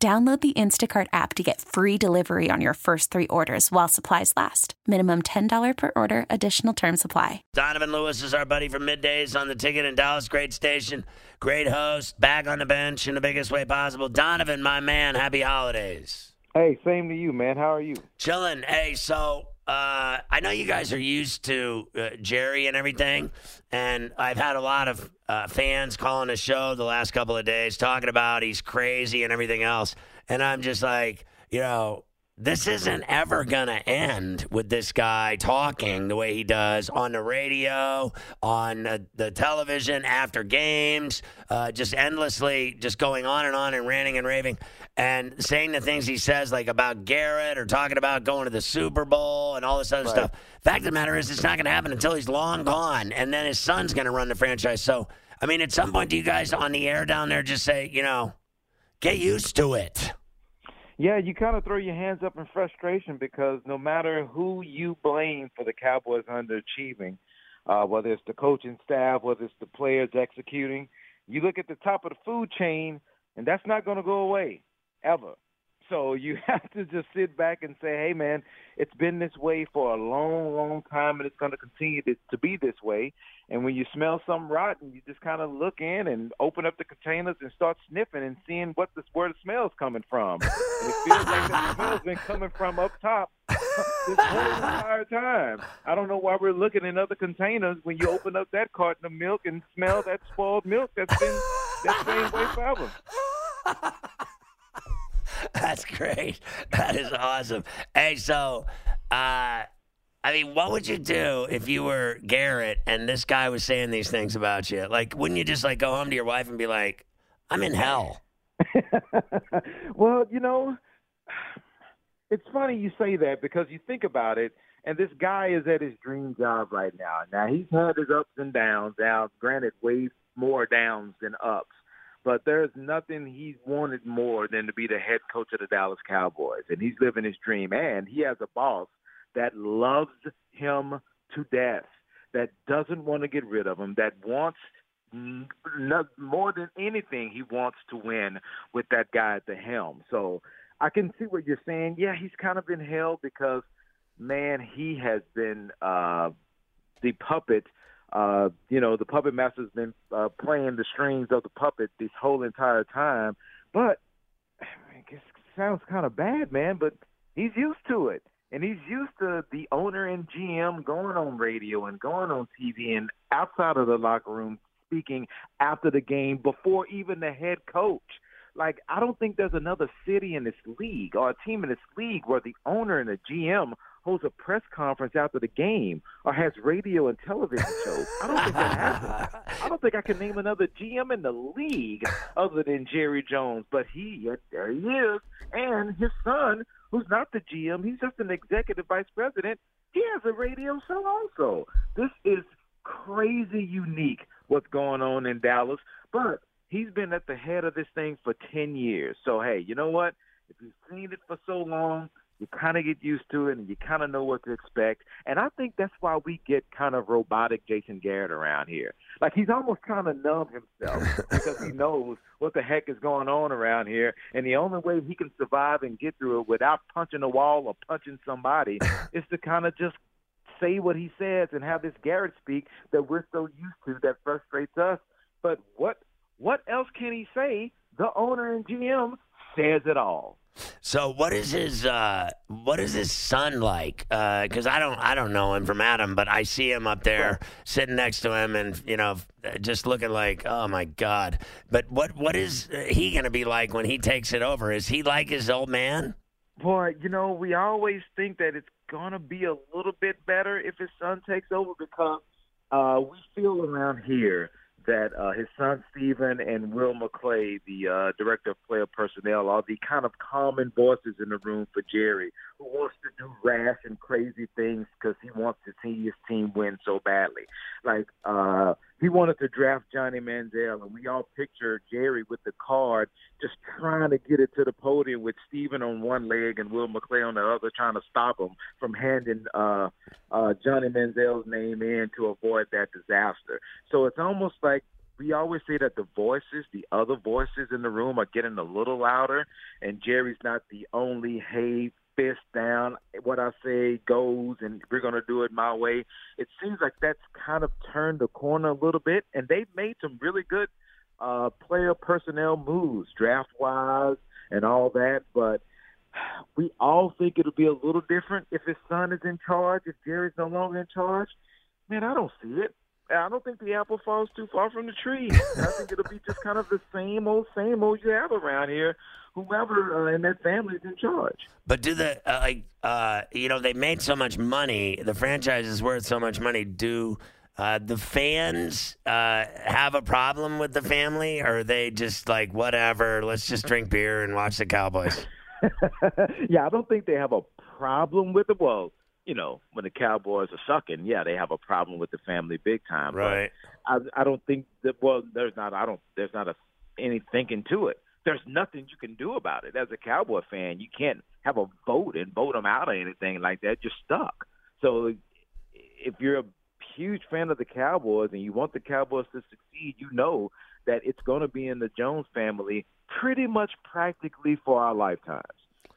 Download 0.00 0.40
the 0.40 0.52
Instacart 0.52 1.08
app 1.12 1.34
to 1.34 1.42
get 1.42 1.60
free 1.60 1.98
delivery 1.98 2.50
on 2.52 2.60
your 2.60 2.74
first 2.74 3.10
three 3.10 3.26
orders 3.26 3.72
while 3.72 3.88
supplies 3.88 4.32
last. 4.36 4.74
Minimum 4.86 5.22
$10 5.22 5.76
per 5.76 5.90
order, 5.96 6.24
additional 6.30 6.72
term 6.72 6.96
supply. 6.96 7.42
Donovan 7.52 7.90
Lewis 7.90 8.22
is 8.22 8.32
our 8.32 8.44
buddy 8.44 8.68
from 8.68 8.82
middays 8.82 9.34
on 9.38 9.48
the 9.48 9.56
ticket 9.56 9.84
in 9.84 9.96
Dallas. 9.96 10.28
Great 10.28 10.52
station, 10.52 11.04
great 11.40 11.66
host, 11.66 12.20
back 12.20 12.46
on 12.46 12.60
the 12.60 12.66
bench 12.66 13.08
in 13.08 13.16
the 13.16 13.20
biggest 13.20 13.50
way 13.50 13.64
possible. 13.64 14.08
Donovan, 14.08 14.62
my 14.62 14.78
man, 14.78 15.16
happy 15.16 15.40
holidays. 15.40 16.32
Hey, 16.54 16.78
same 16.84 17.08
to 17.08 17.14
you, 17.16 17.32
man. 17.32 17.56
How 17.56 17.74
are 17.74 17.82
you? 17.82 17.96
Chilling. 18.18 18.62
Hey, 18.68 18.94
so 18.94 19.48
uh, 19.68 20.18
I 20.30 20.40
know 20.40 20.50
you 20.50 20.64
guys 20.64 20.94
are 20.94 20.98
used 20.98 21.44
to 21.44 21.88
uh, 21.94 22.08
Jerry 22.22 22.68
and 22.68 22.76
everything, 22.76 23.30
and 23.70 24.12
I've 24.16 24.38
had 24.38 24.56
a 24.56 24.62
lot 24.62 24.88
of 24.88 25.10
uh, 25.28 25.46
fans 25.46 25.98
calling 25.98 26.28
the 26.28 26.36
show 26.36 26.74
the 26.74 26.84
last 26.84 27.10
couple 27.10 27.36
of 27.36 27.44
days 27.44 27.76
talking 27.76 28.08
about 28.08 28.42
he's 28.42 28.62
crazy 28.62 29.24
and 29.24 29.32
everything 29.32 29.62
else. 29.62 29.94
And 30.26 30.42
I'm 30.42 30.62
just 30.62 30.82
like, 30.82 31.26
you 31.50 31.60
know, 31.60 32.04
this 32.40 32.68
isn't 32.68 33.02
ever 33.08 33.44
going 33.44 33.66
to 33.66 33.88
end 33.88 34.46
with 34.50 34.68
this 34.68 34.92
guy 34.92 35.34
talking 35.36 36.06
the 36.06 36.14
way 36.14 36.34
he 36.34 36.44
does 36.44 36.88
on 36.88 37.10
the 37.12 37.20
radio, 37.20 38.12
on 38.40 38.84
the, 38.84 39.04
the 39.16 39.30
television, 39.32 40.04
after 40.04 40.44
games, 40.44 41.22
uh, 41.50 41.72
just 41.72 41.94
endlessly 41.94 42.76
just 42.78 42.96
going 42.96 43.26
on 43.26 43.44
and 43.46 43.56
on 43.56 43.74
and 43.74 43.86
ranting 43.88 44.18
and 44.18 44.26
raving 44.26 44.56
and 44.96 45.34
saying 45.44 45.72
the 45.72 45.80
things 45.80 46.06
he 46.06 46.16
says, 46.16 46.52
like 46.52 46.68
about 46.68 47.04
Garrett 47.04 47.58
or 47.58 47.66
talking 47.66 47.98
about 47.98 48.22
going 48.22 48.44
to 48.44 48.50
the 48.50 48.60
Super 48.60 49.04
Bowl 49.04 49.56
and 49.56 49.64
all 49.64 49.78
this 49.78 49.90
other 49.92 50.04
Right. 50.04 50.10
stuff. 50.12 50.30
Fact 50.62 50.78
of 50.78 50.84
the 50.84 50.92
matter 50.92 51.16
is, 51.16 51.30
it's 51.30 51.42
not 51.42 51.56
going 51.56 51.64
to 51.64 51.70
happen 51.70 51.90
until 51.90 52.14
he's 52.14 52.28
long 52.28 52.62
gone, 52.62 53.10
and 53.12 53.32
then 53.34 53.46
his 53.46 53.58
son's 53.58 53.92
going 53.94 54.04
to 54.04 54.10
run 54.12 54.28
the 54.28 54.34
franchise. 54.36 54.80
So, 54.80 55.08
I 55.42 55.46
mean, 55.46 55.60
at 55.60 55.72
some 55.72 55.92
point, 55.92 56.10
do 56.10 56.16
you 56.16 56.22
guys 56.22 56.52
on 56.52 56.70
the 56.72 56.88
air 56.88 57.04
down 57.04 57.28
there 57.28 57.42
just 57.42 57.64
say, 57.64 57.90
you 57.92 58.02
know, 58.02 58.32
get 59.00 59.18
used 59.18 59.56
to 59.56 59.74
it? 59.74 60.12
Yeah, 61.00 61.18
you 61.18 61.32
kind 61.32 61.56
of 61.56 61.62
throw 61.62 61.76
your 61.76 61.94
hands 61.94 62.20
up 62.24 62.36
in 62.36 62.46
frustration 62.52 63.18
because 63.18 63.60
no 63.64 63.78
matter 63.78 64.26
who 64.26 64.62
you 64.62 64.96
blame 65.04 65.48
for 65.54 65.64
the 65.64 65.72
Cowboys 65.72 66.24
underachieving, 66.24 67.16
uh, 67.66 67.84
whether 67.84 68.12
it's 68.12 68.22
the 68.26 68.32
coaching 68.32 68.76
staff, 68.82 69.22
whether 69.22 69.44
it's 69.44 69.54
the 69.60 69.66
players 69.66 70.08
executing, 70.18 70.88
you 71.28 71.40
look 71.40 71.56
at 71.56 71.68
the 71.68 71.76
top 71.76 72.04
of 72.04 72.10
the 72.10 72.16
food 72.24 72.50
chain, 72.50 73.00
and 73.36 73.46
that's 73.46 73.64
not 73.64 73.84
going 73.84 73.96
to 73.96 74.02
go 74.02 74.20
away 74.20 74.60
ever. 75.04 75.34
So 75.88 76.14
you 76.14 76.38
have 76.46 76.70
to 76.72 76.84
just 76.84 77.08
sit 77.14 77.36
back 77.36 77.62
and 77.62 77.74
say, 77.80 77.96
"Hey, 77.96 78.12
man, 78.14 78.42
it's 78.76 78.94
been 78.94 79.18
this 79.18 79.36
way 79.36 79.66
for 79.72 79.94
a 79.94 79.96
long, 79.96 80.54
long 80.54 80.82
time, 80.90 81.20
and 81.20 81.26
it's 81.26 81.38
going 81.38 81.52
to 81.52 81.56
continue 81.56 82.02
to, 82.02 82.38
be 82.38 82.56
this 82.56 82.82
way." 82.82 83.12
And 83.50 83.64
when 83.64 83.74
you 83.74 83.86
smell 83.94 84.20
something 84.26 84.48
rotten, 84.48 84.92
you 84.92 85.00
just 85.06 85.20
kind 85.22 85.40
of 85.40 85.50
look 85.50 85.80
in 85.80 86.06
and 86.06 86.32
open 86.38 86.66
up 86.66 86.76
the 86.76 86.84
containers 86.84 87.36
and 87.40 87.50
start 87.56 87.78
sniffing 87.88 88.22
and 88.22 88.36
seeing 88.46 88.72
what 88.74 88.90
the 88.94 89.02
where 89.14 89.28
the 89.28 89.34
smell's 89.42 89.72
coming 89.78 90.04
from. 90.08 90.42
And 90.42 90.90
it 90.90 90.96
feels 91.04 91.24
like 91.24 91.50
the 91.50 91.74
smell's 91.74 92.00
been 92.02 92.16
coming 92.16 92.50
from 92.50 92.78
up 92.78 92.92
top 93.00 93.30
this 93.48 93.58
whole 94.18 94.54
entire 94.54 95.04
time. 95.06 95.62
I 95.86 95.94
don't 95.94 96.08
know 96.08 96.18
why 96.18 96.36
we're 96.38 96.52
looking 96.52 96.84
in 96.84 96.98
other 96.98 97.14
containers 97.14 97.78
when 97.84 97.96
you 97.96 98.10
open 98.10 98.36
up 98.36 98.48
that 98.52 98.72
carton 98.72 99.06
of 99.06 99.12
milk 99.12 99.42
and 99.46 99.62
smell 99.74 100.02
that 100.02 100.20
spoiled 100.32 100.66
milk 100.66 100.90
that's 100.94 101.18
been 101.18 101.34
that 101.84 102.02
same 102.06 102.30
way 102.32 102.46
forever. 102.54 104.02
That's 105.54 105.84
great. 105.84 106.40
That 106.72 106.96
is 106.96 107.12
awesome. 107.12 107.64
Hey, 107.94 108.16
so, 108.16 108.66
uh, 109.10 109.62
I 110.24 110.32
mean, 110.32 110.54
what 110.54 110.72
would 110.72 110.86
you 110.86 110.98
do 110.98 111.46
if 111.50 111.68
you 111.68 111.84
were 111.84 112.18
Garrett 112.26 112.78
and 112.86 113.08
this 113.08 113.24
guy 113.24 113.48
was 113.48 113.64
saying 113.64 113.90
these 113.90 114.10
things 114.10 114.36
about 114.36 114.70
you? 114.70 114.86
Like, 114.86 115.14
wouldn't 115.16 115.38
you 115.38 115.44
just 115.44 115.64
like 115.64 115.78
go 115.78 115.94
home 115.94 116.10
to 116.10 116.16
your 116.16 116.24
wife 116.24 116.48
and 116.48 116.58
be 116.58 116.66
like, 116.66 117.06
"I'm 117.50 117.62
in 117.62 117.74
hell"? 117.74 118.22
well, 119.94 120.24
you 120.30 120.40
know, 120.40 120.76
it's 122.30 122.46
funny 122.52 122.76
you 122.76 122.90
say 122.98 123.16
that 123.16 123.40
because 123.40 123.66
you 123.70 123.78
think 123.86 124.04
about 124.04 124.38
it, 124.38 124.52
and 124.84 124.98
this 124.98 125.10
guy 125.20 125.48
is 125.48 125.66
at 125.66 125.80
his 125.80 125.94
dream 126.02 126.34
job 126.38 126.72
right 126.72 126.92
now. 126.98 127.20
Now 127.32 127.46
he's 127.46 127.66
had 127.70 127.96
his 127.96 128.10
ups 128.14 128.30
and 128.36 128.52
downs. 128.52 128.94
Now, 128.98 129.28
granted, 129.38 129.72
way 129.82 130.08
more 130.36 130.66
downs 130.66 131.14
than 131.20 131.34
ups, 131.42 131.74
but 132.24 132.42
there's 132.44 132.70
nothing 132.74 133.26
he's 133.26 133.56
wanted 133.66 134.04
more 134.04 134.48
than 134.48 134.66
to 134.66 134.72
be 134.72 134.86
the 134.86 134.98
head 134.98 135.20
coach 135.32 135.48
of 135.52 135.60
the 135.60 135.66
Dallas 135.66 135.98
Cowboys, 136.06 136.64
and 136.68 136.80
he's 136.80 136.94
living 137.00 137.24
his 137.24 137.36
dream. 137.44 137.72
And 137.72 138.08
he 138.08 138.20
has 138.22 138.36
a 138.40 138.48
boss 138.54 138.88
that 139.34 139.56
loves 139.56 140.10
him 140.52 141.00
to 141.34 141.44
death, 141.52 141.84
that 142.32 142.50
doesn't 142.66 143.04
want 143.04 143.22
to 143.22 143.28
get 143.28 143.44
rid 143.46 143.66
of 143.66 143.78
him, 143.78 143.94
that 143.96 144.14
wants 144.24 144.58
more 145.12 146.52
than 146.54 146.68
anything, 146.78 147.30
he 147.32 147.42
wants 147.50 147.78
to 147.90 147.96
win 147.96 148.38
with 148.74 148.86
that 148.90 149.10
guy 149.10 149.36
at 149.36 149.46
the 149.46 149.54
helm. 149.54 150.02
So 150.10 150.42
I 150.80 150.90
can 150.90 151.12
see 151.18 151.24
what 151.24 151.46
you're 151.46 151.60
saying. 151.66 151.96
Yeah, 151.98 152.14
he's 152.18 152.30
kind 152.40 152.58
of 152.58 152.66
been 152.66 152.84
held 152.84 153.20
because, 153.22 153.62
man, 154.18 154.60
he 154.60 154.98
has 155.02 155.22
been 155.34 155.70
uh, 155.80 156.30
the 157.02 157.12
puppet. 157.12 157.64
Uh, 158.12 158.48
you 158.68 158.80
know, 158.80 158.96
the 158.96 159.04
puppet 159.04 159.34
master's 159.34 159.70
been 159.74 159.92
uh, 160.14 160.28
playing 160.42 160.76
the 160.76 160.84
strings 160.92 161.28
of 161.30 161.42
the 161.42 161.48
puppet 161.50 161.90
this 161.98 162.10
whole 162.20 162.42
entire 162.42 162.84
time. 162.84 163.36
But 163.72 164.00
it 165.10 165.20
sounds 165.56 165.80
kind 165.88 166.06
of 166.06 166.16
bad, 166.16 166.52
man. 166.52 166.76
But 166.80 166.94
he's 167.34 167.52
used 167.54 167.80
to 167.88 168.08
it, 168.08 168.22
and 168.50 168.64
he's 168.64 168.78
used 168.88 169.12
to 169.20 169.44
the 169.52 169.68
owner 169.70 170.06
and 170.06 170.26
GM 170.28 170.84
going 170.84 171.16
on 171.16 171.36
radio 171.36 171.86
and 171.86 172.00
going 172.00 172.30
on 172.30 172.48
TV 172.60 172.96
and 172.96 173.10
outside 173.30 173.76
of 173.76 173.86
the 173.86 173.98
locker 173.98 174.32
room 174.32 174.58
speaking 174.86 175.26
after 175.60 175.90
the 175.90 176.00
game 176.00 176.38
before 176.38 176.86
even 176.86 177.20
the 177.20 177.32
head 177.32 177.58
coach. 177.70 178.00
Like, 178.54 178.78
I 178.88 178.98
don't 179.00 179.18
think 179.18 179.36
there's 179.36 179.52
another 179.54 179.88
city 180.06 180.34
in 180.34 180.44
this 180.44 180.54
league 180.78 181.14
or 181.14 181.30
a 181.30 181.34
team 181.46 181.62
in 181.62 181.70
this 181.70 181.78
league 181.96 182.22
where 182.26 182.40
the 182.40 182.54
owner 182.66 182.98
and 182.98 183.08
the 183.08 183.18
GM 183.30 183.74
holds 184.02 184.24
a 184.24 184.30
press 184.30 184.62
conference 184.70 185.14
after 185.16 185.38
the 185.38 185.48
game 185.48 186.02
or 186.24 186.32
has 186.32 186.52
radio 186.62 187.08
and 187.08 187.18
television 187.26 187.66
shows. 187.84 188.06
I 188.22 188.26
don't 188.26 188.42
think 188.42 188.54
that 188.54 188.78
happens. 188.78 189.42
I 189.62 189.68
don't 189.68 189.80
think 189.80 189.94
I 189.94 190.00
can 190.02 190.18
name 190.18 190.38
another 190.38 190.66
GM 190.66 191.12
in 191.12 191.22
the 191.22 191.32
league 191.32 192.08
other 192.36 192.62
than 192.62 192.86
Jerry 192.90 193.24
Jones, 193.28 193.64
but 193.70 193.86
he, 193.92 194.28
there 194.50 194.70
he 194.70 194.78
is. 194.78 195.20
And 195.52 195.96
his 195.96 196.10
son, 196.24 196.64
who's 196.90 197.06
not 197.10 197.32
the 197.32 197.40
GM, 197.40 197.84
he's 197.84 198.00
just 198.00 198.18
an 198.18 198.30
executive 198.30 198.86
vice 198.86 199.06
president, 199.14 199.60
he 199.92 200.02
has 200.12 200.22
a 200.24 200.32
radio 200.32 200.80
show 200.86 201.06
also. 201.06 201.66
This 201.96 202.10
is 202.24 202.44
crazy 202.82 203.62
unique 203.62 204.20
what's 204.48 204.66
going 204.68 205.02
on 205.02 205.26
in 205.26 205.40
Dallas, 205.40 205.80
but 206.12 206.40
he's 206.68 206.90
been 206.90 207.12
at 207.12 207.26
the 207.26 207.36
head 207.36 207.64
of 207.64 207.74
this 207.74 207.86
thing 207.94 208.18
for 208.24 208.34
10 208.52 208.76
years. 208.76 209.16
So, 209.24 209.40
hey, 209.40 209.64
you 209.66 209.74
know 209.74 209.90
what? 209.90 210.14
If 210.48 210.56
you've 210.62 210.72
seen 210.90 211.12
it 211.12 211.20
for 211.26 211.38
so 211.46 211.58
long, 211.58 212.08
you 212.38 212.46
kind 212.46 212.76
of 212.76 212.84
get 212.84 212.98
used 213.00 213.24
to 213.32 213.48
it 213.48 213.58
and 213.58 213.68
you 213.68 213.76
kind 213.76 214.02
of 214.02 214.10
know 214.10 214.24
what 214.24 214.44
to 214.44 214.52
expect. 214.52 215.02
And 215.26 215.38
I 215.38 215.48
think 215.56 215.74
that's 215.76 215.92
why 216.00 216.18
we 216.24 216.40
get 216.46 216.64
kind 216.70 216.94
of 216.94 217.08
robotic 217.08 217.66
Jason 217.66 217.98
Garrett 217.98 218.30
around 218.30 218.68
here. 218.68 218.94
Like 219.20 219.34
he's 219.34 219.48
almost 219.48 219.80
trying 219.84 220.04
to 220.04 220.14
numb 220.14 220.48
himself 220.48 221.02
because 221.30 221.62
he 221.64 221.72
knows 221.72 222.16
what 222.38 222.54
the 222.54 222.62
heck 222.62 222.88
is 222.88 222.96
going 223.00 223.28
on 223.28 223.52
around 223.52 223.88
here. 223.88 224.14
And 224.34 224.46
the 224.46 224.56
only 224.56 224.78
way 224.78 225.00
he 225.00 225.14
can 225.14 225.30
survive 225.38 225.82
and 225.82 225.98
get 225.98 226.16
through 226.18 226.40
it 226.40 226.48
without 226.48 226.80
punching 226.94 227.22
a 227.22 227.28
wall 227.28 227.64
or 227.66 227.76
punching 227.86 228.18
somebody 228.24 228.78
is 229.12 229.24
to 229.30 229.38
kind 229.38 229.66
of 229.66 229.76
just 229.76 229.96
say 230.60 230.78
what 230.78 230.96
he 230.96 231.10
says 231.18 231.48
and 231.52 231.62
have 231.62 231.82
this 231.82 231.94
Garrett 232.02 232.34
speak 232.40 232.66
that 232.92 233.08
we're 233.08 233.24
so 233.32 233.48
used 233.58 233.74
to 233.86 233.96
that 234.02 234.16
frustrates 234.24 234.76
us. 234.76 234.98
But 235.42 235.58
what 235.76 235.98
what 236.38 236.62
else 236.68 236.88
can 236.96 237.12
he 237.12 237.26
say? 237.34 237.72
The 237.96 238.08
owner 238.14 238.54
and 238.54 238.66
GM 238.66 239.14
says 239.56 239.82
it 239.86 239.96
all. 239.96 240.38
So 240.80 241.10
what 241.10 241.32
is 241.32 241.52
his 241.52 241.84
uh, 241.84 242.30
what 242.48 242.80
is 242.80 242.92
his 242.92 243.12
son 243.12 243.60
like? 243.60 244.06
Because 244.08 244.66
I 244.66 244.78
don't 244.78 244.98
I 244.98 245.14
don't 245.14 245.32
know 245.32 245.54
him 245.54 245.66
from 245.66 245.80
Adam, 245.80 246.14
but 246.14 246.28
I 246.28 246.42
see 246.42 246.70
him 246.70 246.86
up 246.86 247.02
there 247.02 247.40
sitting 247.64 247.96
next 247.96 248.20
to 248.20 248.32
him, 248.32 248.56
and 248.56 248.80
you 248.86 248.96
know, 248.96 249.16
just 249.60 249.86
looking 249.86 250.10
like 250.10 250.44
oh 250.46 250.68
my 250.68 250.84
god. 250.84 251.38
But 251.70 251.90
what 251.90 252.16
what 252.16 252.36
is 252.36 252.68
he 252.88 253.12
going 253.12 253.24
to 253.24 253.30
be 253.30 253.44
like 253.44 253.74
when 253.74 253.84
he 253.84 253.98
takes 253.98 254.32
it 254.32 254.42
over? 254.42 254.72
Is 254.72 254.88
he 254.88 255.02
like 255.02 255.28
his 255.28 255.50
old 255.50 255.68
man? 255.68 256.14
Boy, 256.62 256.94
you 257.00 257.08
know, 257.08 257.32
we 257.32 257.54
always 257.54 258.02
think 258.16 258.38
that 258.38 258.56
it's 258.56 258.66
gonna 258.90 259.18
be 259.18 259.44
a 259.44 259.54
little 259.74 259.92
bit 260.00 260.24
better 260.26 260.58
if 260.58 260.76
his 260.78 260.88
son 261.00 261.22
takes 261.28 261.52
over 261.52 261.72
because 261.78 262.20
uh, 262.72 263.00
we 263.00 263.16
feel 263.34 263.64
around 263.64 264.02
here 264.04 264.50
that 264.88 265.10
uh, 265.16 265.32
his 265.32 265.46
son 265.56 265.84
Steven 265.90 266.40
and 266.40 266.72
Will 266.72 266.94
McClay, 266.94 267.60
the 267.66 267.88
uh, 267.88 268.12
director 268.18 268.52
of 268.52 268.56
player 268.66 268.86
personnel, 268.86 269.48
are 269.50 269.62
the 269.68 269.78
kind 269.86 270.04
of 270.06 270.12
common 270.18 270.72
voices 270.74 271.14
in 271.22 271.28
the 271.28 271.38
room 271.38 271.68
for 271.72 271.82
Jerry, 271.92 272.32
who 272.58 272.64
wants 272.64 272.96
to 273.02 273.10
do 273.22 273.30
rash 273.44 273.76
and 273.84 274.00
crazy 274.00 274.48
things 274.56 274.86
because 274.98 275.14
he 275.22 275.30
wants 275.38 275.60
to 275.66 275.72
see 275.82 276.04
his 276.04 276.14
team 276.26 276.52
win 276.56 276.78
so 276.84 277.00
badly. 277.04 277.42
Like 277.84 278.06
uh, 278.24 278.74
he 279.00 279.08
wanted 279.08 279.38
to 279.38 279.48
draft 279.48 279.84
Johnny 279.92 280.18
Manziel, 280.18 280.82
and 280.82 280.92
we 280.92 281.06
all 281.06 281.28
picture 281.36 281.80
Jerry 281.90 282.24
with 282.28 282.42
the 282.44 282.52
card, 282.58 283.08
just 283.40 283.54
trying 283.78 284.10
to 284.10 284.18
get 284.18 284.40
it 284.40 284.50
to 284.56 284.64
the 284.64 284.72
podium 284.72 285.22
with 285.22 285.36
Steven 285.48 285.82
on 285.82 286.00
one 286.00 286.28
leg 286.28 286.58
and 286.58 286.70
Will 286.70 286.88
McClay 286.88 287.26
on 287.26 287.34
the 287.34 287.46
other, 287.46 287.70
trying 287.74 287.94
to 287.94 288.00
stop 288.10 288.40
him 288.40 288.50
from 288.80 288.94
handing 288.94 289.44
uh, 289.54 289.90
uh, 290.32 290.54
Johnny 290.64 290.88
Manziel's 290.88 291.46
name 291.46 291.82
in 291.82 292.10
to 292.16 292.26
avoid 292.26 292.66
that 292.72 292.88
disaster. 292.92 293.60
So 293.90 294.06
it's 294.06 294.18
almost 294.18 294.56
like 294.62 294.82
we 295.18 295.32
always 295.32 295.62
say 295.68 295.78
that 295.78 295.96
the 295.96 296.06
voices, 296.16 296.64
the 296.72 296.86
other 296.92 297.16
voices 297.16 297.68
in 297.72 297.82
the 297.82 297.90
room, 297.90 298.18
are 298.18 298.28
getting 298.32 298.58
a 298.58 298.62
little 298.62 298.98
louder, 298.98 299.46
and 299.82 300.02
Jerry's 300.04 300.36
not 300.42 300.62
the 300.70 300.86
only 300.92 301.42
hey 301.50 301.92
fist 302.18 302.40
down. 302.52 302.96
What 303.22 303.38
I 303.38 303.50
say 303.64 304.00
goes, 304.06 304.56
and 304.60 304.82
we're 304.90 305.00
going 305.00 305.14
to 305.14 305.22
do 305.26 305.44
it 305.44 305.52
my 305.52 305.72
way. 305.72 306.04
It 306.36 306.48
seems 306.60 306.78
like 306.82 306.94
that's 307.00 307.18
kind 307.46 307.62
of 307.62 307.70
turned 307.92 308.18
the 308.18 308.26
corner 308.26 308.70
a 308.70 308.74
little 308.74 309.00
bit, 309.00 309.24
and 309.32 309.46
they've 309.46 309.68
made 309.76 309.94
some 310.00 310.18
really 310.20 310.42
good 310.42 310.68
uh, 311.20 311.50
player 311.50 311.94
personnel 311.94 312.56
moves, 312.56 313.08
draft 313.16 313.50
wise, 313.60 314.16
and 314.50 314.64
all 314.64 314.90
that. 314.90 315.22
But 315.32 315.62
we 316.56 316.72
all 316.80 317.14
think 317.16 317.38
it'll 317.38 317.52
be 317.52 317.66
a 317.66 317.72
little 317.72 318.02
different 318.08 318.48
if 318.50 318.62
his 318.66 318.76
son 318.88 319.12
is 319.12 319.20
in 319.24 319.38
charge, 319.46 319.82
if 319.86 319.94
Jerry's 320.04 320.34
no 320.36 320.48
longer 320.48 320.80
in 320.80 320.86
charge. 320.92 321.28
Man, 321.88 322.02
I 322.02 322.14
don't 322.14 322.32
see 322.42 322.48
it. 322.48 322.74
I 323.10 323.28
don't 323.28 323.42
think 323.42 323.58
the 323.60 323.74
apple 323.74 324.00
falls 324.04 324.28
too 324.36 324.48
far 324.52 324.70
from 324.70 324.86
the 324.86 324.92
tree. 324.92 325.30
I 325.30 325.66
think 325.76 325.92
it'll 325.92 326.04
be 326.04 326.20
just 326.26 326.42
kind 326.42 326.58
of 326.58 326.68
the 326.68 326.80
same 326.92 327.26
old, 327.26 327.46
same 327.56 327.82
old 327.82 328.00
you 328.04 328.10
have 328.10 328.32
around 328.32 328.68
here. 328.68 328.96
Whoever 329.34 330.08
uh, 330.08 330.14
in 330.14 330.22
that 330.22 330.42
family 330.42 330.76
is 330.76 330.82
in 330.84 330.96
charge. 330.96 331.38
But 331.66 331.80
do 331.80 331.94
the 331.94 332.20
uh, 332.28 332.40
like 332.40 332.64
uh, 332.82 333.22
you 333.32 333.48
know 333.48 333.60
they 333.60 333.72
made 333.72 334.02
so 334.02 334.16
much 334.16 334.36
money, 334.36 335.00
the 335.02 335.14
franchise 335.14 335.66
is 335.66 335.82
worth 335.82 336.04
so 336.04 336.18
much 336.18 336.40
money. 336.40 336.64
Do 336.64 337.18
uh, 337.56 337.78
the 337.78 337.96
fans 337.96 338.96
uh, 339.06 339.44
have 339.64 339.94
a 339.94 340.02
problem 340.02 340.58
with 340.58 340.72
the 340.72 340.82
family, 340.82 341.40
or 341.40 341.58
are 341.58 341.64
they 341.64 341.90
just 341.90 342.28
like 342.28 342.52
whatever? 342.52 343.24
Let's 343.24 343.46
just 343.46 343.66
drink 343.66 343.90
beer 343.90 344.22
and 344.22 344.34
watch 344.34 344.58
the 344.58 344.66
Cowboys. 344.66 345.26
yeah, 346.48 346.66
I 346.66 346.68
don't 346.68 346.88
think 346.88 347.06
they 347.06 347.14
have 347.14 347.32
a 347.32 347.40
problem 347.76 348.32
with 348.32 348.50
it. 348.50 348.60
Well, 348.60 348.92
you 349.28 349.34
know, 349.34 349.60
when 349.74 349.84
the 349.84 349.90
Cowboys 349.90 350.48
are 350.52 350.60
sucking, 350.66 351.04
yeah, 351.04 351.22
they 351.22 351.34
have 351.34 351.50
a 351.50 351.58
problem 351.58 351.98
with 351.98 352.10
the 352.10 352.16
family 352.24 352.56
big 352.56 352.80
time. 352.88 353.14
Right. 353.14 353.50
But 353.86 354.08
I, 354.16 354.22
I 354.22 354.24
don't 354.24 354.44
think 354.46 354.64
that. 354.82 355.02
Well, 355.02 355.22
there's 355.34 355.52
not. 355.54 355.74
I 355.74 355.84
don't. 355.84 356.00
There's 356.16 356.32
not 356.32 356.48
a 356.48 356.54
any 356.98 357.20
thinking 357.30 357.62
to 357.68 357.88
it. 357.88 357.98
There's 358.24 358.40
nothing 358.46 358.86
you 358.88 358.96
can 358.96 359.16
do 359.16 359.34
about 359.34 359.64
it 359.64 359.76
as 359.76 359.88
a 359.92 359.98
Cowboy 359.98 360.40
fan. 360.50 360.80
You 360.80 360.88
can't 360.96 361.22
have 361.42 361.58
a 361.58 361.66
vote 361.86 362.16
and 362.16 362.32
vote 362.32 362.54
them 362.54 362.64
out 362.64 362.88
or 362.88 362.94
anything 362.94 363.42
like 363.42 363.60
that. 363.60 363.76
You're 363.82 363.92
stuck. 364.02 364.46
So 364.80 365.12
if 365.74 366.14
you're 366.20 366.38
a 366.38 366.44
huge 366.96 367.22
fan 367.30 367.50
of 367.50 367.58
the 367.58 367.66
Cowboys 367.66 368.30
and 368.32 368.40
you 368.40 368.54
want 368.54 368.72
the 368.72 368.80
Cowboys 368.80 369.26
to 369.32 369.42
succeed, 369.50 369.96
you 369.98 370.08
know 370.10 370.50
that 370.86 371.02
it's 371.04 371.20
going 371.26 371.42
to 371.42 371.48
be 371.48 371.68
in 371.68 371.80
the 371.80 371.90
Jones 371.98 372.24
family 372.32 372.86
pretty 373.20 373.46
much 373.46 373.72
practically 373.84 374.58
for 374.64 374.82
our 374.82 374.94
lifetimes. 374.94 375.42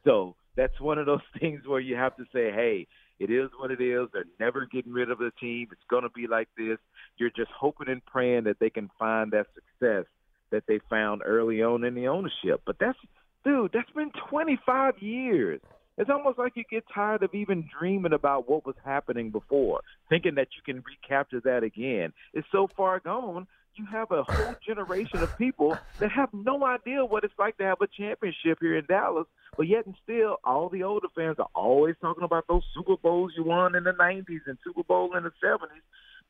So 0.04 0.36
that's 0.54 0.78
one 0.80 0.98
of 0.98 1.06
those 1.06 1.20
things 1.40 1.66
where 1.66 1.80
you 1.80 1.96
have 1.96 2.14
to 2.16 2.24
say, 2.32 2.52
hey, 2.52 2.86
it 3.22 3.30
is 3.30 3.50
what 3.56 3.70
it 3.70 3.80
is. 3.80 4.08
They're 4.12 4.24
never 4.40 4.66
getting 4.66 4.92
rid 4.92 5.08
of 5.08 5.18
the 5.18 5.30
team. 5.40 5.68
It's 5.70 5.80
going 5.88 6.02
to 6.02 6.10
be 6.10 6.26
like 6.26 6.48
this. 6.58 6.78
You're 7.18 7.30
just 7.30 7.52
hoping 7.56 7.88
and 7.88 8.04
praying 8.04 8.44
that 8.44 8.58
they 8.58 8.68
can 8.68 8.90
find 8.98 9.30
that 9.30 9.46
success 9.54 10.06
that 10.50 10.64
they 10.66 10.80
found 10.90 11.22
early 11.24 11.62
on 11.62 11.84
in 11.84 11.94
the 11.94 12.08
ownership. 12.08 12.62
But 12.66 12.76
that's, 12.80 12.98
dude, 13.44 13.70
that's 13.72 13.90
been 13.92 14.10
25 14.28 14.98
years. 14.98 15.60
It's 15.98 16.10
almost 16.10 16.36
like 16.36 16.56
you 16.56 16.64
get 16.68 16.84
tired 16.92 17.22
of 17.22 17.32
even 17.32 17.68
dreaming 17.78 18.12
about 18.12 18.50
what 18.50 18.66
was 18.66 18.74
happening 18.84 19.30
before, 19.30 19.82
thinking 20.08 20.34
that 20.34 20.48
you 20.56 20.62
can 20.64 20.82
recapture 20.82 21.40
that 21.44 21.62
again. 21.62 22.12
It's 22.34 22.48
so 22.50 22.68
far 22.76 22.98
gone 22.98 23.46
you 23.76 23.86
have 23.86 24.10
a 24.10 24.22
whole 24.24 24.54
generation 24.64 25.20
of 25.20 25.36
people 25.38 25.76
that 25.98 26.10
have 26.10 26.28
no 26.32 26.64
idea 26.64 27.04
what 27.04 27.24
it's 27.24 27.34
like 27.38 27.56
to 27.58 27.64
have 27.64 27.80
a 27.80 27.86
championship 27.86 28.58
here 28.60 28.76
in 28.76 28.84
Dallas, 28.86 29.26
but 29.56 29.66
yet 29.68 29.86
and 29.86 29.94
still, 30.02 30.36
all 30.44 30.68
the 30.68 30.82
older 30.82 31.08
fans 31.14 31.36
are 31.38 31.48
always 31.54 31.94
talking 32.00 32.24
about 32.24 32.46
those 32.48 32.62
Super 32.74 32.96
Bowls 32.96 33.32
you 33.36 33.44
won 33.44 33.74
in 33.74 33.84
the 33.84 33.92
90s 33.92 34.40
and 34.46 34.58
Super 34.64 34.82
Bowl 34.82 35.16
in 35.16 35.24
the 35.24 35.32
70s. 35.42 35.58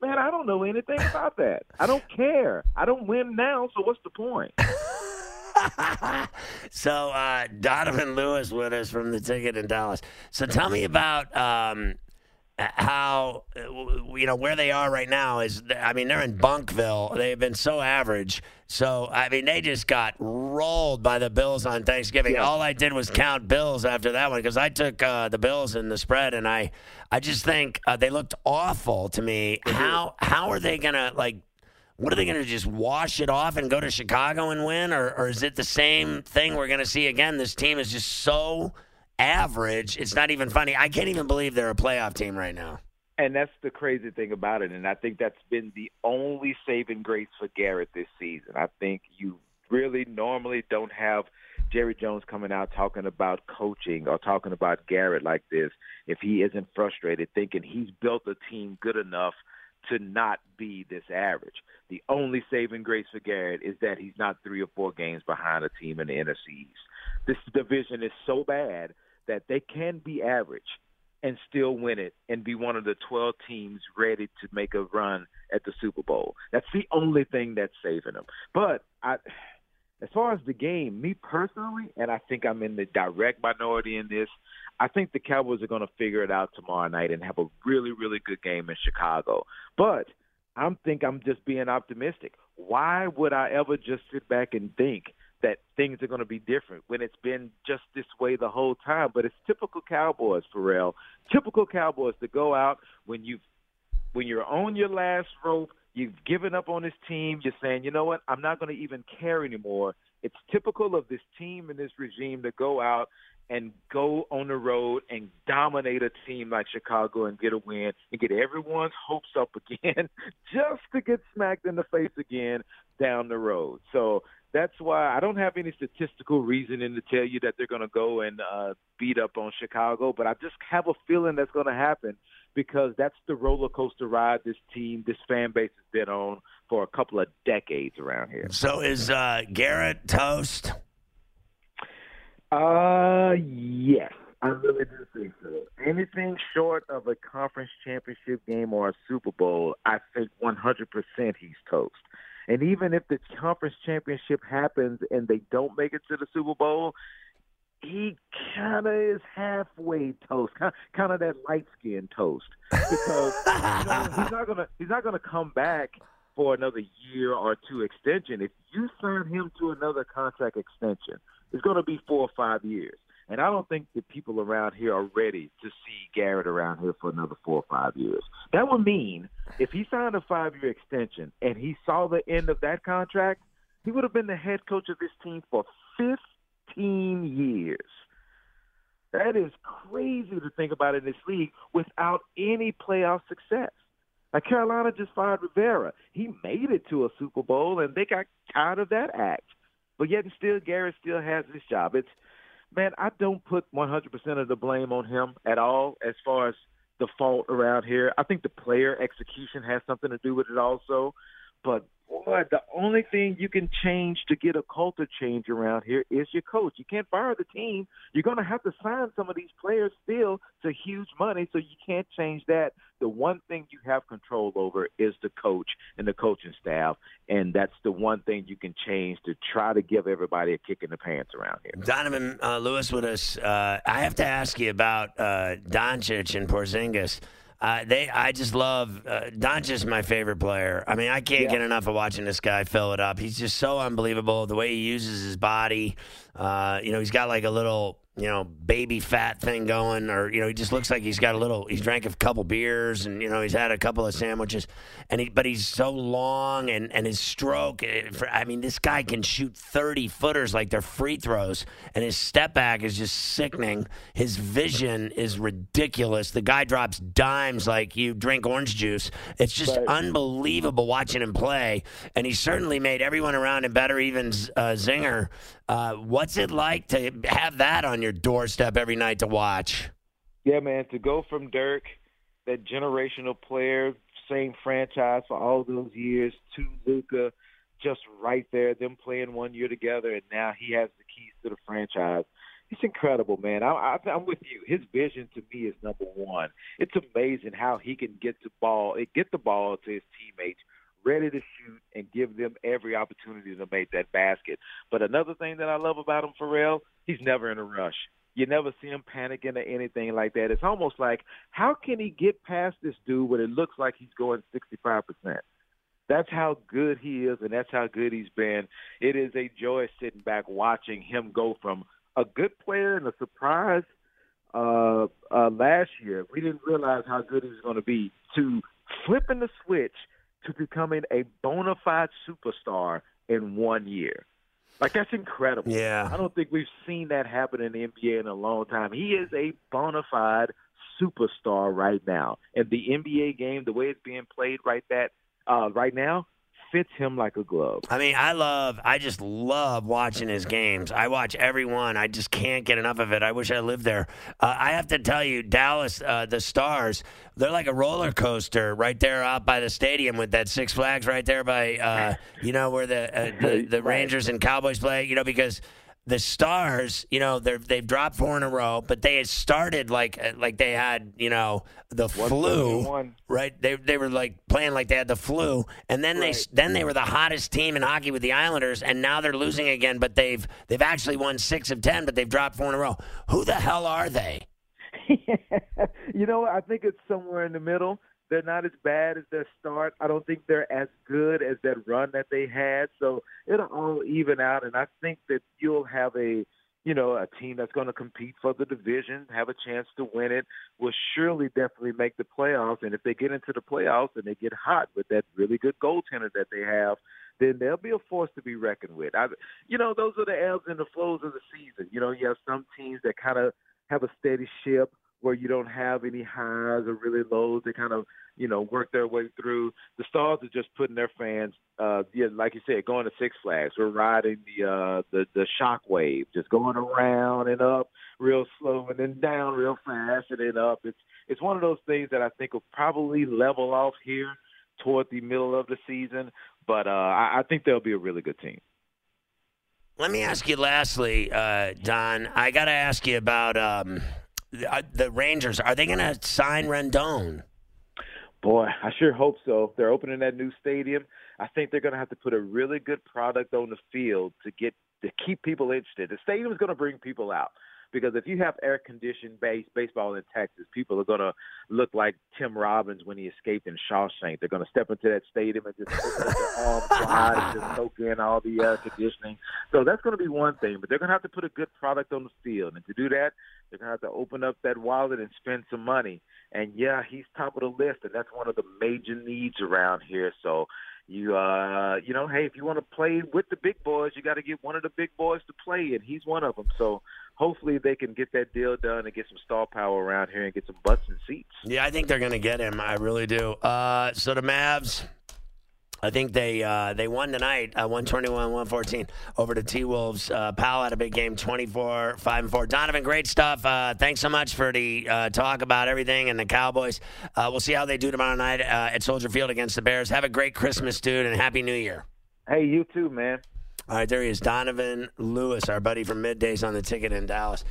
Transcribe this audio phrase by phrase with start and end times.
[0.00, 1.62] Man, I don't know anything about that.
[1.78, 2.64] I don't care.
[2.76, 4.52] I don't win now, so what's the point?
[6.70, 10.02] so uh, Donovan Lewis with us from the ticket in Dallas.
[10.30, 11.94] So tell me about um,
[12.74, 17.16] how uh, you know where they are right now is I mean they're in Bunkville.
[17.16, 18.42] They've been so average.
[18.66, 22.34] So I mean they just got rolled by the Bills on Thanksgiving.
[22.34, 22.44] Yeah.
[22.44, 25.76] All I did was count Bills after that one because I took uh, the Bills
[25.76, 26.70] in the spread and I
[27.10, 29.60] I just think uh, they looked awful to me.
[29.66, 31.36] How how are they gonna like?
[31.96, 34.92] What are they going to just wash it off and go to Chicago and win,
[34.92, 37.36] or, or is it the same thing we're going to see again?
[37.36, 38.72] This team is just so
[39.18, 39.96] average.
[39.96, 40.76] It's not even funny.
[40.76, 42.78] I can't even believe they're a playoff team right now.
[43.18, 44.72] And that's the crazy thing about it.
[44.72, 48.54] And I think that's been the only saving grace for Garrett this season.
[48.56, 49.38] I think you
[49.70, 51.24] really normally don't have
[51.72, 55.70] Jerry Jones coming out talking about coaching or talking about Garrett like this
[56.06, 59.34] if he isn't frustrated, thinking he's built a team good enough
[59.88, 61.62] to not be this average.
[61.88, 65.64] The only saving grace for Garrett is that he's not three or four games behind
[65.64, 66.80] a team in the NFC East.
[67.26, 68.94] This division is so bad
[69.28, 70.62] that they can be average
[71.22, 74.82] and still win it and be one of the 12 teams ready to make a
[74.82, 76.34] run at the Super Bowl.
[76.50, 78.24] That's the only thing that's saving them.
[78.52, 79.16] But I
[80.02, 83.96] as far as the game, me personally, and I think I'm in the direct minority
[83.96, 84.28] in this,
[84.80, 87.46] I think the Cowboys are going to figure it out tomorrow night and have a
[87.64, 89.46] really, really good game in Chicago.
[89.78, 90.06] But
[90.56, 92.32] I'm think I'm just being optimistic.
[92.56, 95.04] Why would I ever just sit back and think
[95.42, 98.74] that things are going to be different when it's been just this way the whole
[98.76, 99.10] time.
[99.12, 100.94] But it's typical Cowboys, Pharrell.
[101.32, 103.38] Typical Cowboys to go out when you
[104.12, 107.40] when you're on your last rope, you've given up on this team.
[107.42, 109.94] You're saying, you know what, I'm not going to even care anymore.
[110.22, 113.08] It's typical of this team and this regime to go out
[113.50, 117.92] and go on the road and dominate a team like Chicago and get a win
[118.10, 120.08] and get everyone's hopes up again
[120.52, 122.62] just to get smacked in the face again
[123.00, 123.80] down the road.
[123.92, 124.22] So
[124.52, 127.88] that's why I don't have any statistical reasoning to tell you that they're going to
[127.88, 131.66] go and uh, beat up on Chicago, but I just have a feeling that's going
[131.66, 132.16] to happen
[132.54, 136.82] because that's the roller coaster ride this team, this fan base has been on for
[136.82, 138.48] a couple of decades around here.
[138.50, 140.72] So is uh, Garrett toast?
[142.50, 144.12] Uh, yes.
[144.42, 145.50] I really do think so.
[145.86, 150.86] Anything short of a conference championship game or a Super Bowl, I think 100%
[151.38, 151.94] he's toast.
[152.48, 156.54] And even if the conference championship happens and they don't make it to the Super
[156.54, 156.94] Bowl,
[157.82, 158.16] he
[158.54, 160.52] kind of is halfway toast,
[160.92, 165.18] kind of that light skinned toast, because you know, he's not gonna he's not gonna
[165.18, 165.90] come back
[166.36, 166.82] for another
[167.12, 168.40] year or two extension.
[168.40, 171.18] If you sign him to another contract extension,
[171.52, 172.98] it's going to be four or five years.
[173.32, 176.94] And I don't think the people around here are ready to see Garrett around here
[177.00, 178.22] for another four or five years.
[178.52, 182.50] That would mean if he signed a five year extension and he saw the end
[182.50, 183.40] of that contract,
[183.86, 185.64] he would have been the head coach of this team for
[185.96, 187.78] 15 years.
[189.14, 193.72] That is crazy to think about in this league without any playoff success.
[194.34, 195.94] Like Carolina just fired Rivera.
[196.12, 199.44] He made it to a Super Bowl, and they got tired of that act.
[199.98, 201.94] But yet, still, Garrett still has this job.
[201.94, 202.08] It's
[202.76, 206.54] man, I don't put 100% of the blame on him at all as far as
[206.98, 208.12] the fault around here.
[208.16, 211.14] I think the player execution has something to do with it also.
[211.64, 211.86] But
[212.24, 216.42] the only thing you can change to get a culture change around here is your
[216.42, 216.74] coach.
[216.76, 217.86] You can't fire the team.
[218.12, 221.58] You're going to have to sign some of these players still to huge money, so
[221.58, 222.72] you can't change that.
[223.00, 226.96] The one thing you have control over is the coach and the coaching staff,
[227.28, 230.78] and that's the one thing you can change to try to give everybody a kick
[230.82, 231.72] in the pants around here.
[231.84, 233.36] Donovan uh, Lewis with us.
[233.38, 237.20] Uh, I have to ask you about uh, Doncic and Porzingis.
[237.62, 240.82] Uh, they, I just love uh, Doncic's my favorite player.
[240.84, 241.50] I mean, I can't yeah.
[241.50, 243.20] get enough of watching this guy fill it up.
[243.20, 244.46] He's just so unbelievable.
[244.46, 245.94] The way he uses his body.
[246.34, 250.30] Uh, you know, he's got like a little you know, baby fat thing going, or
[250.30, 251.66] you know, he just looks like he's got a little.
[251.66, 254.66] He's drank a couple beers, and you know, he's had a couple of sandwiches,
[255.08, 257.82] and he, but he's so long, and and his stroke.
[257.82, 261.64] Eh, I mean, this guy can shoot thirty footers like they're free throws,
[261.94, 263.86] and his step back is just sickening.
[264.12, 266.32] His vision is ridiculous.
[266.32, 269.10] The guy drops dimes like you drink orange juice.
[269.38, 269.86] It's just right.
[269.86, 271.82] unbelievable watching him play,
[272.14, 273.98] and he certainly made everyone around him better.
[273.98, 275.28] Even uh, Zinger
[275.72, 279.88] uh, what's it like to have that on your doorstep every night to watch?
[280.44, 281.84] Yeah, man, to go from Dirk,
[282.46, 283.94] that generational player,
[284.30, 287.32] same franchise for all those years, to Luka,
[287.82, 291.48] just right there, them playing one year together, and now he has the keys to
[291.48, 292.24] the franchise.
[292.70, 293.62] It's incredible, man.
[293.62, 294.60] I, I, I'm with you.
[294.66, 296.50] His vision to me is number one.
[296.80, 300.60] It's amazing how he can get the ball, get the ball to his teammates
[301.04, 304.58] ready to shoot and give them every opportunity to make that basket.
[304.90, 307.94] But another thing that I love about him, Pharrell, he's never in a rush.
[308.34, 310.50] You never see him panicking or anything like that.
[310.50, 314.08] It's almost like, how can he get past this dude when it looks like he's
[314.16, 315.02] going 65%?
[316.08, 318.68] That's how good he is, and that's how good he's been.
[319.00, 321.84] It is a joy sitting back watching him go from
[322.16, 323.84] a good player and a surprise
[324.54, 326.26] uh, uh, last year.
[326.32, 328.60] We didn't realize how good he was going to be to
[329.06, 329.92] flipping the switch–
[330.46, 334.26] to becoming a bona fide superstar in one year.
[334.80, 335.70] Like that's incredible.
[335.70, 336.08] Yeah.
[336.12, 338.92] I don't think we've seen that happen in the NBA in a long time.
[338.92, 340.50] He is a bona fide
[341.00, 342.38] superstar right now.
[342.54, 345.12] And the NBA game, the way it's being played right that
[345.46, 346.26] uh, right now,
[346.72, 347.82] fits him like a glove.
[347.90, 350.90] I mean, I love, I just love watching his games.
[350.90, 351.96] I watch every one.
[351.98, 353.22] I just can't get enough of it.
[353.22, 354.08] I wish I lived there.
[354.40, 357.04] Uh, I have to tell you, Dallas, uh, the Stars,
[357.36, 361.06] they're like a roller coaster right there out by the stadium with that Six Flags
[361.06, 365.04] right there by, uh, you know, where the, uh, the, the Rangers and Cowboys play,
[365.04, 365.60] you know, because–
[366.06, 369.88] the Stars, you know, they they've dropped four in a row, but they had started
[369.88, 373.60] like uh, like they had, you know, the flu, right?
[373.60, 376.34] They they were like playing like they had the flu, and then right.
[376.34, 379.32] they then they were the hottest team in hockey with the Islanders, and now they're
[379.32, 379.98] losing again.
[379.98, 382.96] But they've they've actually won six of ten, but they've dropped four in a row.
[383.30, 384.46] Who the hell are they?
[385.08, 388.00] you know, I think it's somewhere in the middle.
[388.32, 389.94] They're not as bad as their start.
[390.00, 392.88] I don't think they're as good as that run that they had.
[392.98, 396.44] So it'll all even out, and I think that you'll have a
[396.84, 400.08] you know, a team that's going to compete for the division, have a chance to
[400.12, 400.46] win it,
[400.80, 402.82] will surely definitely make the playoffs.
[402.82, 405.76] And if they get into the playoffs and they get hot with that really good
[405.80, 406.96] goaltender that they have,
[407.38, 409.14] then they'll be a force to be reckoned with.
[409.14, 409.26] I,
[409.68, 411.88] you know, those are the ebbs and the flows of the season.
[411.92, 413.52] You know, you have some teams that kind of
[413.88, 414.92] have a steady ship
[415.22, 417.62] where you don't have any highs or really lows.
[417.64, 418.04] They kind of,
[418.36, 419.72] you know, work their way through.
[419.96, 423.36] The Stars are just putting their fans, uh, yeah, like you said, going to Six
[423.42, 423.74] Flags.
[423.78, 427.88] We're riding the uh, the the shock wave, just going around and up
[428.18, 430.80] real slow and then down real fast and then up.
[430.84, 430.98] It's
[431.28, 434.34] it's one of those things that I think will probably level off here
[434.82, 436.30] toward the middle of the season.
[436.66, 438.58] But uh, I, I think they'll be a really good team.
[439.98, 442.26] Let me ask you lastly, uh, Don.
[442.34, 444.00] I got to ask you about um,
[444.68, 447.42] Uh, the Rangers, are they going to sign Rendon?
[448.42, 449.64] Boy, I sure hope so.
[449.64, 451.04] If they're opening that new stadium.
[451.38, 454.32] I think they're going to have to put a really good product on the field
[454.44, 456.10] to get to keep people interested.
[456.10, 457.52] The stadium is going to bring people out
[457.92, 461.32] because if you have air conditioned base baseball in Texas, people are going to
[461.68, 464.40] look like Tim Robbins when he escaped in Shawshank.
[464.40, 467.60] They're going to step into that stadium and just open up their arms wide and
[467.60, 469.38] just soak in all the air conditioning.
[469.70, 471.50] So that's going to be one thing, but they're going to have to put a
[471.50, 473.32] good product on the field, and to do that,
[473.70, 476.20] they're going to have to open up that wallet and spend some money.
[476.52, 480.02] And yeah, he's top of the list, and that's one of the major needs around
[480.06, 480.32] here.
[480.42, 480.66] So
[481.08, 484.22] you uh you know hey if you want to play with the big boys you
[484.22, 486.66] got to get one of the big boys to play and he's one of them
[486.78, 487.02] so
[487.34, 490.54] hopefully they can get that deal done and get some star power around here and
[490.54, 491.50] get some butts and seats.
[491.64, 492.80] Yeah i think they're going to get him.
[492.80, 493.52] I really do.
[493.62, 495.04] Uh so the mavs
[496.04, 500.32] I think they uh, they won tonight, uh, 121-114 over the T-Wolves.
[500.32, 502.66] Uh, Powell had a big game, 24, 5 and 4.
[502.66, 503.64] Donovan, great stuff.
[503.64, 507.00] Uh, thanks so much for the uh, talk about everything and the Cowboys.
[507.36, 510.10] Uh, we'll see how they do tomorrow night uh, at Soldier Field against the Bears.
[510.10, 512.04] Have a great Christmas, dude, and Happy New Year.
[512.48, 513.38] Hey, you too, man.
[513.88, 517.26] All right, there he is, Donovan Lewis, our buddy from Middays on the Ticket in
[517.26, 517.64] Dallas.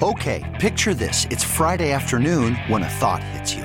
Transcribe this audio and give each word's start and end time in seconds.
Okay, 0.00 0.56
picture 0.60 0.94
this. 0.94 1.26
It's 1.30 1.42
Friday 1.42 1.90
afternoon 1.90 2.54
when 2.68 2.82
a 2.82 2.88
thought 2.88 3.22
hits 3.22 3.54
you. 3.54 3.64